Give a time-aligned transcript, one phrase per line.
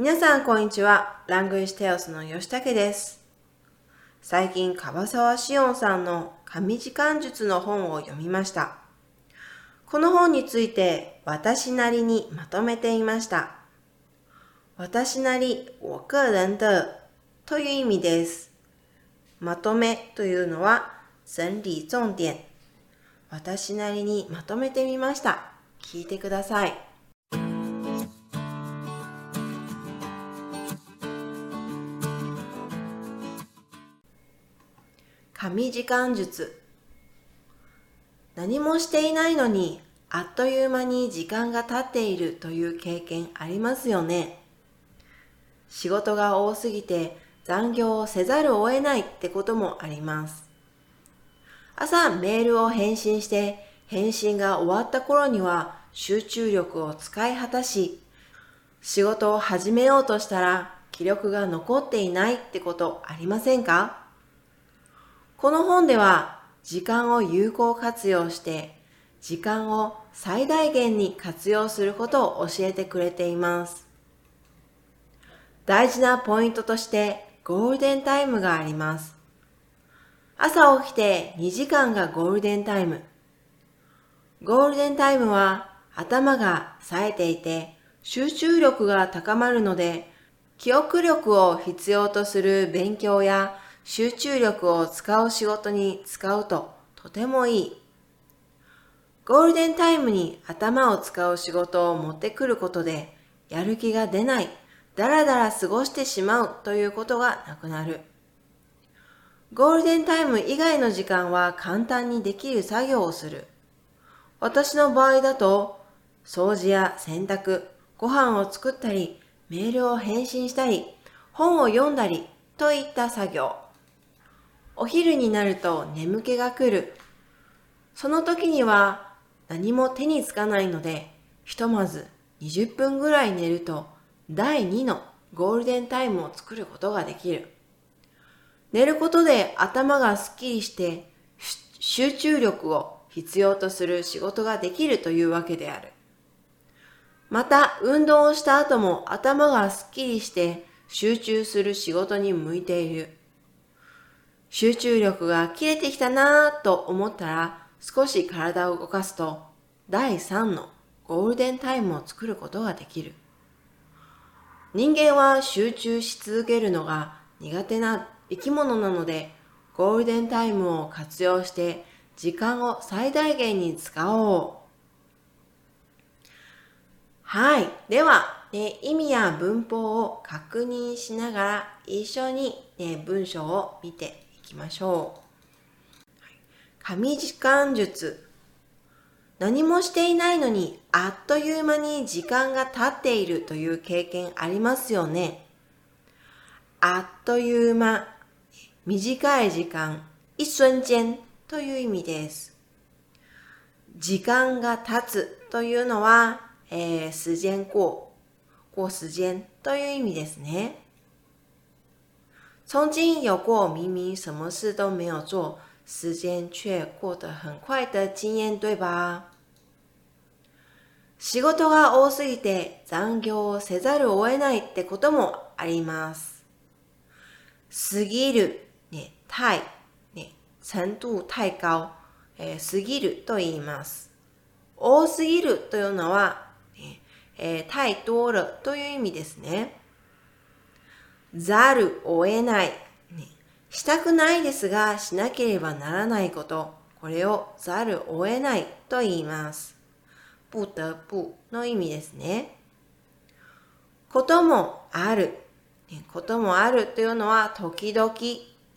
[0.00, 1.24] 皆さん、こんにちは。
[1.26, 3.20] ラングイッシテオスの吉武です。
[4.22, 8.76] 最近、樺沢志音さんの神時間術の本を読みました。
[9.86, 13.56] この本について、私なりにまとめていました。
[14.76, 16.84] 私なり、我个人的
[17.44, 18.52] という意味です。
[19.40, 20.92] まとめというのは、
[21.24, 22.38] 整理重点。
[23.30, 25.54] 私なりにまとめてみました。
[25.82, 26.87] 聞いてください。
[35.40, 36.60] 神時間術
[38.34, 39.80] 何もしていないのに
[40.10, 44.42] あっという間に時間が経っているという経験ありますよね。
[45.68, 50.42] 仕事が多すぎて残業をせざるを得ないってこともあります。
[51.76, 58.00] 朝メールを返信して返信が終わった頃には集中力を使い果たし、
[58.82, 64.07] 仕事を始めようとしたら気力が残っていないってことありませんか？
[65.38, 68.74] この本では時間を有効活用して
[69.20, 73.86] 時間を最大限に活用することを教えてくれています。
[75.64, 79.14] 大事なポイントとしてゴールデンタイムがあります。
[80.36, 83.04] 朝起きて2時間がゴールデンタイム。
[84.42, 90.10] ゴールデンタイムは頭が冴えていて集中力が高まるので
[90.56, 93.56] 記憶力を必要とする勉強や
[93.90, 97.82] 集中力を使う仕事に使うととてもいい。
[99.24, 103.16] ゴールデンタイムに頭を使う仕事を持ってくることで
[103.48, 104.50] やる気が出ない、
[104.94, 108.00] だらだら過ごしてしまうということがなくなる。
[109.54, 113.46] ゴールデンタイム以外の時間は簡単にできる作業をする。
[114.38, 115.82] 私の場合だと、
[116.26, 117.64] 掃除や洗濯、
[117.96, 120.84] ご飯を作ったり、メールを返信したり、
[121.32, 122.26] 本を読んだり
[122.58, 123.67] といった作業。
[124.80, 126.94] お昼になると眠気が来る。
[127.94, 129.12] その時には
[129.48, 131.10] 何も手につかないので、
[131.44, 132.06] ひとまず
[132.40, 133.88] 20分ぐらい寝ると
[134.30, 135.02] 第2の
[135.34, 137.48] ゴールデンタイムを作ることができる。
[138.72, 141.10] 寝ることで頭がスッキリして
[141.80, 145.88] 集中力を必要とする仕事ができるというわけである。
[147.30, 153.17] また、運動をした後も頭がスッキリして集中する仕事に向いている。
[154.50, 159.42] 集中力が切れてきたなぁと思ったら少し体を動かすと
[159.90, 160.70] 第3の
[161.04, 163.14] ゴールデンタイムを作ることができる。
[164.74, 169.30] 人間は集中し続けるのが苦手な生き物なので、
[169.74, 171.84] ゴールデンタイムを活用して
[172.16, 174.62] 時間を最大限に使お
[176.26, 176.28] う。
[177.22, 177.68] はい。
[177.88, 185.20] では、ね、意味や文法を確認しながら一緒に、ね、文章を見てきましょう。
[186.82, 188.24] 神時間術。
[189.38, 195.46] 何もしていないのにあっという間に時間が経っているという経験ありますよね。
[196.80, 198.16] あっという間
[198.84, 200.02] 短い時間、
[200.38, 202.56] 一瞬間という意味です。
[203.96, 208.08] 時間が経つというのは、えー、時間過、
[208.74, 210.87] 過時間という意味ですね。
[212.68, 219.22] 曾经有过明明什么事都没有做，时间却过得很快的经验，对吧？
[221.18, 226.44] 仕事が多すぎて残業をせざるを得ないってこともあります。
[227.70, 229.62] 過ぎるね太、
[230.14, 231.92] ね、程度太高、
[232.36, 234.10] えー、すぎると言います。
[234.76, 237.00] 多すぎるというのは、ね
[237.38, 239.77] えー、太多了という意味ですね。
[241.36, 242.72] ざるを得ない、
[243.70, 246.74] したくないですが、しなければならないこと。
[247.00, 249.76] これをざるを得ないと言います。
[250.50, 252.56] 不得不の意味ですね。
[254.10, 255.38] こともある。
[256.12, 258.14] こともあるというのは時々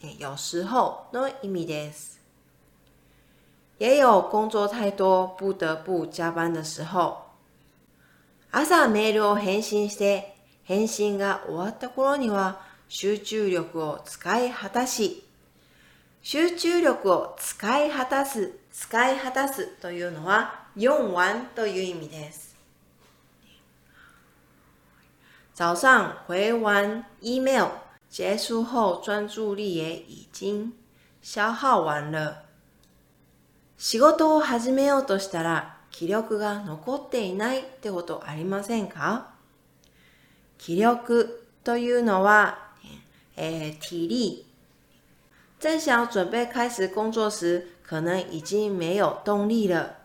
[0.02, 2.22] 有时候の意味です。
[3.80, 7.18] 也有工作太多不得不加班的時候。
[8.52, 10.31] 朝メールを返信して
[10.64, 15.24] 返信が終わった頃には集中力を使い果たし、
[16.22, 22.56] 集中力を使い果たす、使い果たすというのは用完という意味です。
[25.54, 27.70] 早上回完 email
[28.10, 30.74] 结束后，专注力也已经
[31.22, 32.44] 消耗完了。
[33.78, 39.31] 仕事を始めようとしたら気力が残っていないってことありませんか？
[40.64, 42.60] 気力というのは、
[43.36, 44.46] え体力。
[45.60, 49.96] 正想准备开始工作时，可能已经没有动力了。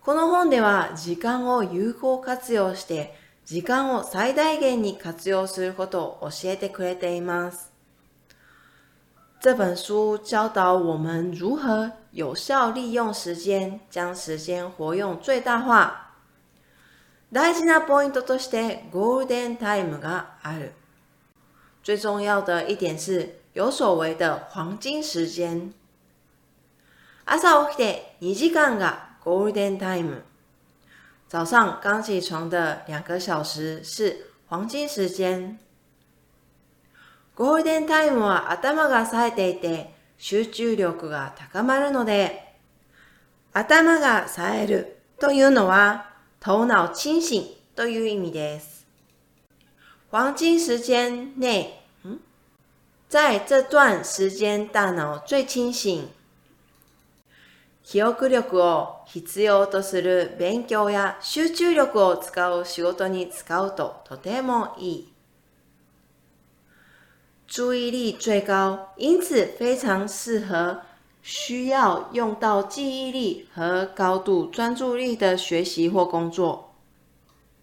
[0.00, 7.72] この本では時間を有効活用して時間を最大限に活用することを教えてくれています。
[9.40, 16.05] 这本书教导我们如何有效利用时间，将时间活用最大化。
[17.32, 20.72] 大事なポイントとしてゴールデンタイムがある。
[21.82, 25.72] 最重要的一点是有所谓的黄金时间。
[27.24, 30.22] 朝起きて2時間がゴールデンタイム。
[31.28, 35.58] 早上刚起床的两个小时是黄金时间。
[37.34, 42.54] ゴールデンタイムは頭が冴えていて集中力が高まるので、
[43.52, 47.44] 頭が冴えるというのは頭脑清醒
[47.74, 48.86] という意味です。
[50.10, 51.80] 黄金時間内、
[53.08, 56.08] 在这段時間大脑最清醒。
[57.82, 65.12] 記憶力を必要とする勉強や集中力を使う仕事に使うととてもいい。
[67.46, 70.82] 注意力最高，因此非常适合
[71.28, 76.66] 需要用到记忆力和高度专注力的学习或工作。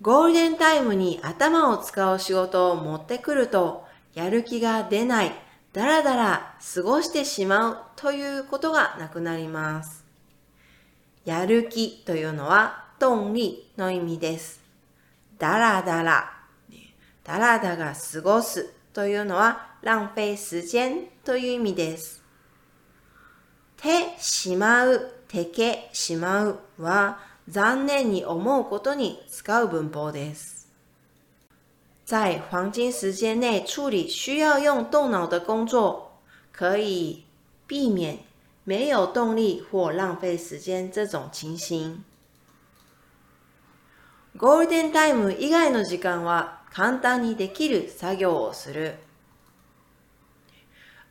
[0.01, 5.31] ゴールデンタイムに頭を使う仕事を持ってくると、やる気が出ない、
[5.71, 10.03] だらだら過ごしてしまうということがなくなります。
[11.23, 14.59] やる気というのは、動力の意味です。
[15.39, 16.33] だらだら、
[17.23, 22.22] だらだら過ごすというのは、浪費時間という意味です。
[23.83, 27.19] てしまう、てけしまうは
[27.49, 30.69] 残念に思うことに使う文法です。
[32.05, 36.11] 在黄金時間内處理需要用動腦的工作，
[36.53, 37.25] 可以
[37.67, 38.19] 避免
[38.63, 42.05] 没有動力或浪費時間這種情形。
[44.37, 48.95] ゴールデンタイム以外の時間は簡単にできる作業をする。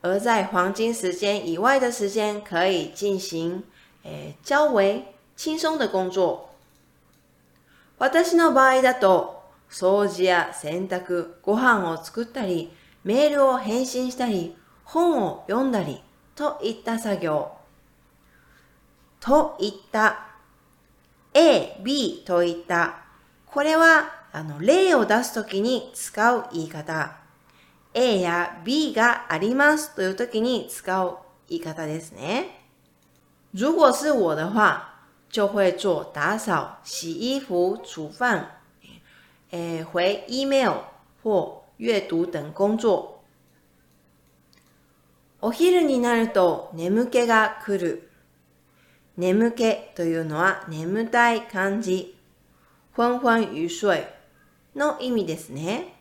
[0.03, 3.65] 而在黄金时间以外的时间，可以进行
[4.03, 6.51] 诶较为轻松的工作。
[7.99, 12.73] 私の場合だと、掃除や洗濯、ご飯を作ったり、
[13.05, 16.03] メールを返信したり、本を読んだり
[16.35, 17.53] といった作業。
[19.21, 20.27] といった
[21.33, 23.05] A、B といった。
[23.47, 27.22] これはあの例を出すときに使う言い方。
[27.95, 31.19] A や B がありますという時に使う
[31.49, 32.59] 言い方ですね。
[33.53, 34.95] 如果是我的话，
[35.31, 38.49] 就会做打扫、洗衣服、煮饭、
[39.51, 40.85] え回 email
[41.23, 43.21] 或阅读等工作。
[45.43, 48.09] お昼になると眠気が来る。
[49.19, 52.17] 眠気というのは眠たい感じ、
[52.97, 54.07] 昏昏欲睡
[54.75, 55.92] の意味ですね。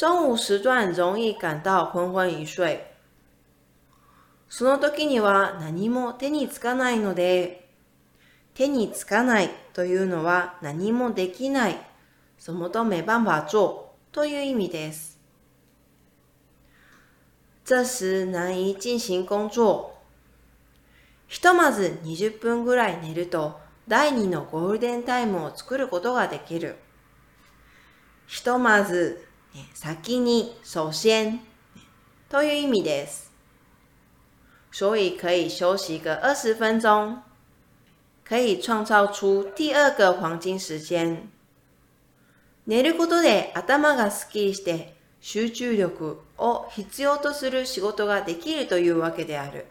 [0.00, 2.80] 中午時段容易感到昏昏欲睡。
[4.48, 7.68] その時には何も手につかないので、
[8.54, 11.76] 手につかないというのは何もできない、
[12.38, 15.20] 什么都没办法做という意味です。
[17.66, 19.90] 这時難以進行工作。
[21.28, 26.76] ひとまず20分ぐらい寝ると第2のゴールデンタイムを作ることができる。
[28.26, 29.28] ひとまず
[29.74, 31.40] 先に、首先
[32.28, 33.30] という意味です。
[34.70, 37.22] 所以可以休息个二十分钟，
[38.24, 41.28] 可以創造出第二个黄金時間。
[42.66, 49.66] 寝ることで頭がすっきりして集中力を必要とする仕事ができるというわけである。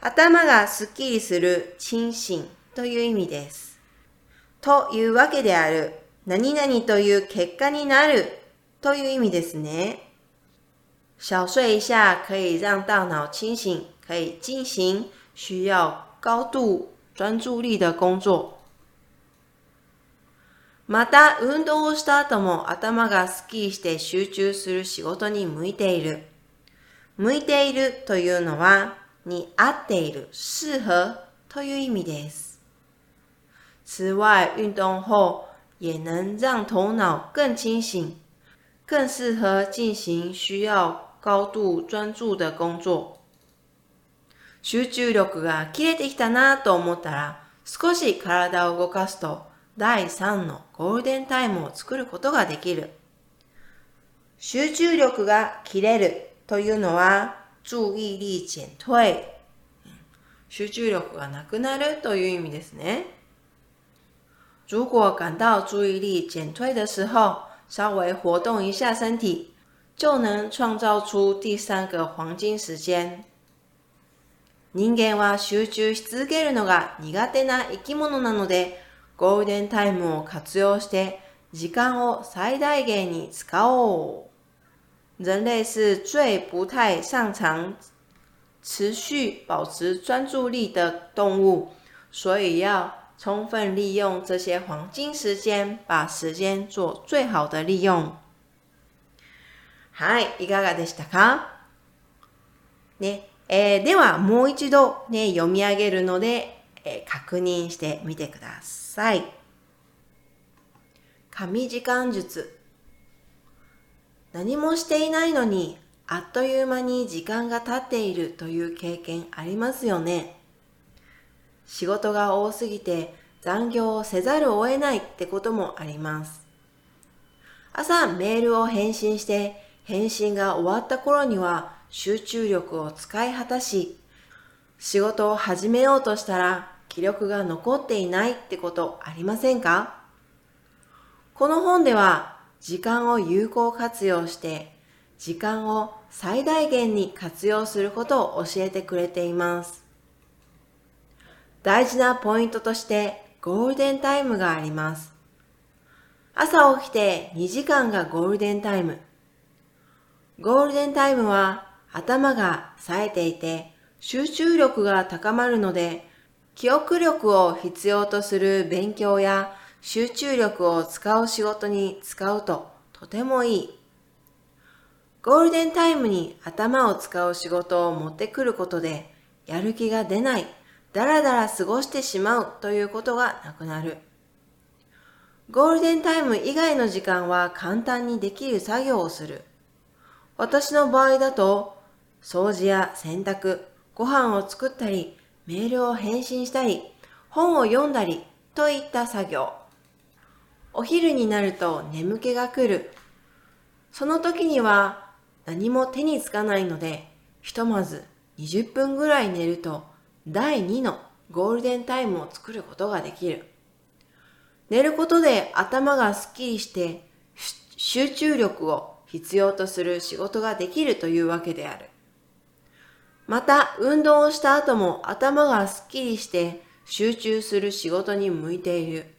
[0.00, 2.44] 頭がすっきりする清醒
[2.76, 3.80] という意味です。
[4.60, 5.92] というわけである。
[6.26, 8.26] 何々という結果になる
[8.80, 10.02] という意味ですね。
[11.18, 18.54] 小睡一下可以让大脑清醒，可以进行需要高度专注力的工作。
[20.88, 26.24] また、運動をした後も頭がスッキリして集中する仕事に向いている。
[27.16, 31.18] 向いているというのは、に合っている、适合
[31.48, 32.60] という意味です。
[33.84, 35.45] 此外、運動後
[35.78, 38.16] 也能让頭腦更清醒。
[38.86, 43.18] 更适合进行需要高度专注的工作。
[44.62, 52.90] 集中力が切れてきたなと思ったら、少し体を動かすと第3のゴールデンタイムを作ることができる。
[54.38, 59.24] 集中力が切れるというのは、注意力減退。
[60.48, 63.06] 集中力がなくなるという意味ですね。
[64.68, 69.54] 如果感到注意力减退的时候，稍微活动一下身体，
[69.96, 73.24] 就能创造出第三个黄金时间。
[74.72, 78.82] 人間は集中し続けるのが苦手な生き物なので、
[79.16, 81.20] ゴールデンタイムを活用して
[81.52, 84.26] 時間を最大限に使お
[85.18, 85.22] う。
[85.22, 87.74] 人类是最不太擅长
[88.62, 91.68] 持续保持专注力的动物，
[92.12, 98.16] 所以要充分利用这些黄金时间，把时间做最好的利用。
[99.92, 101.48] はい、いかがでしたか？
[103.00, 109.24] ね、えー、ではもう一度ね、読み上げるので、えー、確認してみてください。
[111.30, 112.58] 神時間術。
[114.32, 120.36] 何もしていないのに、あっという間に時間が経っているという経験ありますよね。
[121.66, 126.46] 仕事が多すぎて残業をせざるを得ないってこともあります。
[127.72, 133.98] 朝メールを返信して返信が終わった頃には集中力を使い果たし、
[134.78, 139.94] 仕事を始めようとしたら気力が残っていないってことありませんか？
[141.34, 144.74] この本では時間を有効活用して
[145.18, 149.85] 時間を最大限に活用することを教えてくれています。
[151.66, 155.12] 大事なポイントとしてゴールデンタイムがあります。
[156.32, 159.00] 朝起きて2時間がゴールデンタイム。
[160.38, 166.08] ゴールデンタイムは頭が冴えていて集中力が高まるので
[166.54, 173.78] 記憶力を必要とする勉強や集中力を使う仕事に使うととてもいい。
[175.20, 179.12] ゴールデンタイムに頭を使う仕事を持ってくることで
[179.46, 180.46] やる気が出ない、
[180.92, 183.98] だらだら過ごしてしまうということがなくなる。
[185.50, 189.44] ゴールデンタイム以外の時間は簡単にできる作業をする。
[190.36, 191.80] 私の場合だと、
[192.20, 193.62] 掃除や洗濯、
[193.94, 195.16] ご飯を作ったり、
[195.46, 196.82] メールを返信したり、
[197.30, 198.24] 本を読んだり
[198.54, 199.52] といった作業。
[200.72, 202.90] お昼になると眠気が来る。
[203.92, 205.10] その時には
[205.46, 207.08] 何も手につかないので、
[207.40, 208.04] ひとまず
[208.38, 209.86] 20分ぐらい寝ると
[210.28, 210.98] 第2の
[211.30, 213.44] ゴールデンタイムを作ることができる。
[214.70, 217.08] 寝ることで頭がすっきりして
[217.76, 221.86] 集中力を必要とする仕事ができるというわけである。
[223.28, 229.14] また、運動をした後も頭がすっきりして集中する仕事に向いている。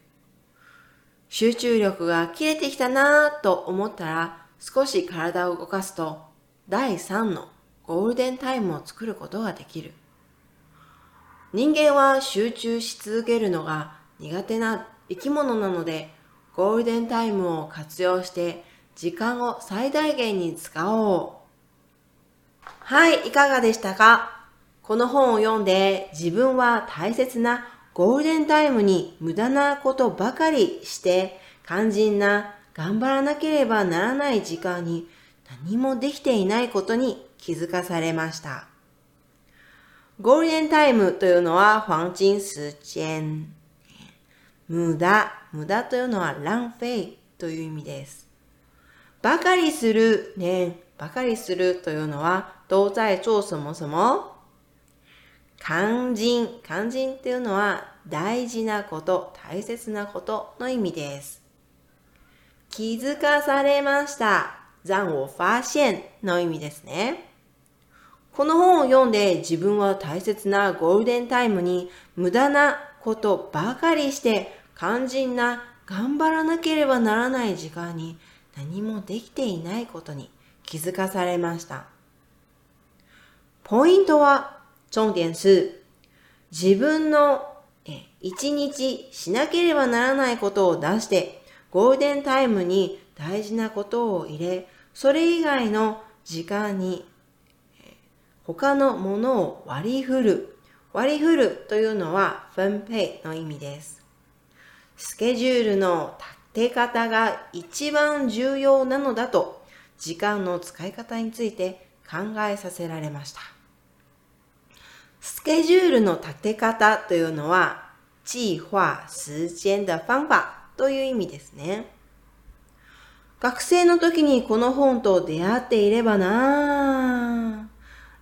[1.30, 6.22] 集中力が切れてきたなぁと思ったら少し体を動かすと
[6.68, 7.48] 第3の
[7.86, 9.92] ゴールデンタイムを作ることができる。
[11.54, 16.10] 人間は集中し続けるのが苦手な生き物なので
[16.54, 18.64] ゴールデンタイムを活用して
[18.96, 22.68] 時間を最大限に使おう。
[22.80, 24.46] はい、いかがでしたか？
[24.82, 35.08] この本を読んで自分は大切なゴールデンタイムに無駄なことばかりして肝心な頑張らなければならない時間に
[35.64, 38.66] 何もできていないことに気づかされました。
[40.20, 43.54] ゴールデンタイムというのは黄金時間。
[44.66, 48.26] 無駄、無駄というのは浪費という意味です。
[49.22, 54.32] ばかりする、ね、ばかりするというのは、都在做什么什么
[55.60, 61.40] 肝心、肝心っていうのは大事なこと、大切なことの意味です。
[62.70, 64.56] 気づかされました。
[64.84, 67.27] 让我发現の意味ですね。
[68.38, 78.16] この本を読んで自分は大切なゴールデンタイムに無駄なことばかりして肝心な頑張らなければならない時間に
[78.56, 80.30] 何もできていないことに
[80.62, 81.86] 気づかされました。
[83.64, 84.60] ポイントは、
[84.92, 85.82] 重点是、
[86.52, 87.42] 自分の
[88.20, 91.42] 一日しなければならないことを出して、
[91.72, 97.04] ゴールデンタイムに大事なことを入れ、それ以外の時間に
[98.48, 100.58] 他のものを割り振る。
[100.94, 104.02] 割り振るというのは分配の意味です。
[104.96, 106.16] スケジュールの
[106.54, 109.62] 手方が一番重要なのだと
[109.98, 113.40] 時間の使い方について考えさせられました。
[115.20, 117.90] スケジュールの立て方というのは
[118.24, 120.42] 計划時間的方法
[120.78, 121.84] という意味ですね。
[123.40, 127.27] 学生の時にこの本と出会っていればなぁ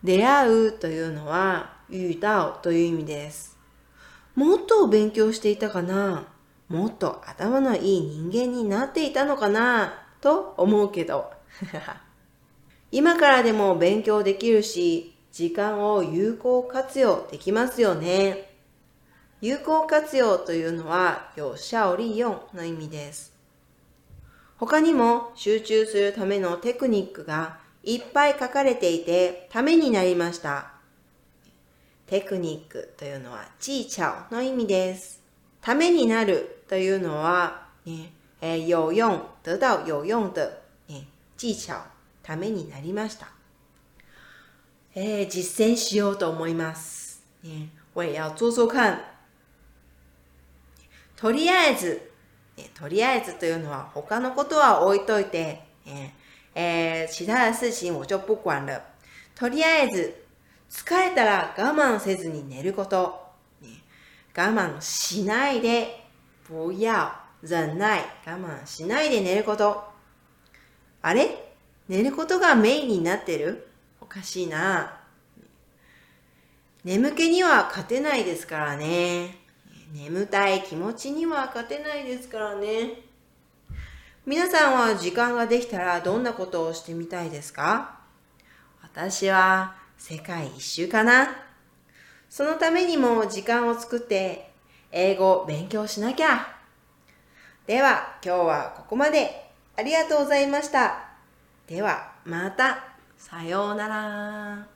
[0.07, 3.59] 出会うというのは遇到という意味です。
[4.37, 6.29] もっと勉強していたかな？
[6.69, 9.93] もっと頭のいい人間になっていたのかな？
[10.21, 11.33] と思うけど。
[12.93, 18.55] 今からでも勉強できるし、時間を有効活用できますよね。
[19.41, 23.35] 有効活用というのは、有效利用の意味です。
[24.57, 30.73] 他にも集中するためのテクニックがいっぱい書かれていてためになりました。
[32.07, 35.23] テクニックというのは技巧の意味です。
[35.61, 40.51] ためになるというのは、ね、え有用、得到有用的、
[40.89, 41.75] ね、技巧、
[42.25, 43.29] ためになりました。
[44.97, 47.23] えー、実践しようと思います。
[47.45, 49.01] ね、我也要做做看。
[51.15, 52.11] とりあえず、
[52.57, 56.26] ね、とりあえずというのは他のことは置いといて、えー、
[56.59, 58.83] えー、其他的事情我就不管了。
[59.35, 60.25] とりあえず、
[60.71, 63.27] 疲れたら我慢せずに寝ること。
[64.35, 66.03] 我慢しないで、
[66.45, 69.85] 不要、忍耐、我慢しないで寝ること。
[71.03, 71.29] あれ？
[71.89, 73.69] 寝ることがメインになってる？
[74.01, 74.99] おかしいな。
[76.85, 79.37] 眠気には勝てないですからね。
[79.93, 83.03] 眠たい気持ちには勝てないですからね。
[84.27, 88.01] 皆さんは時間ができたらどんなことをしてみたいですか？
[88.83, 91.29] 私は世界一周かな。
[92.29, 94.51] そのためにも時間を作って
[94.91, 96.45] 英語を勉強しなきゃ。
[97.69, 99.47] では今日はここまで。
[99.77, 101.05] ありがとうございました。
[101.69, 102.83] ではまた。
[103.17, 104.76] さようなら。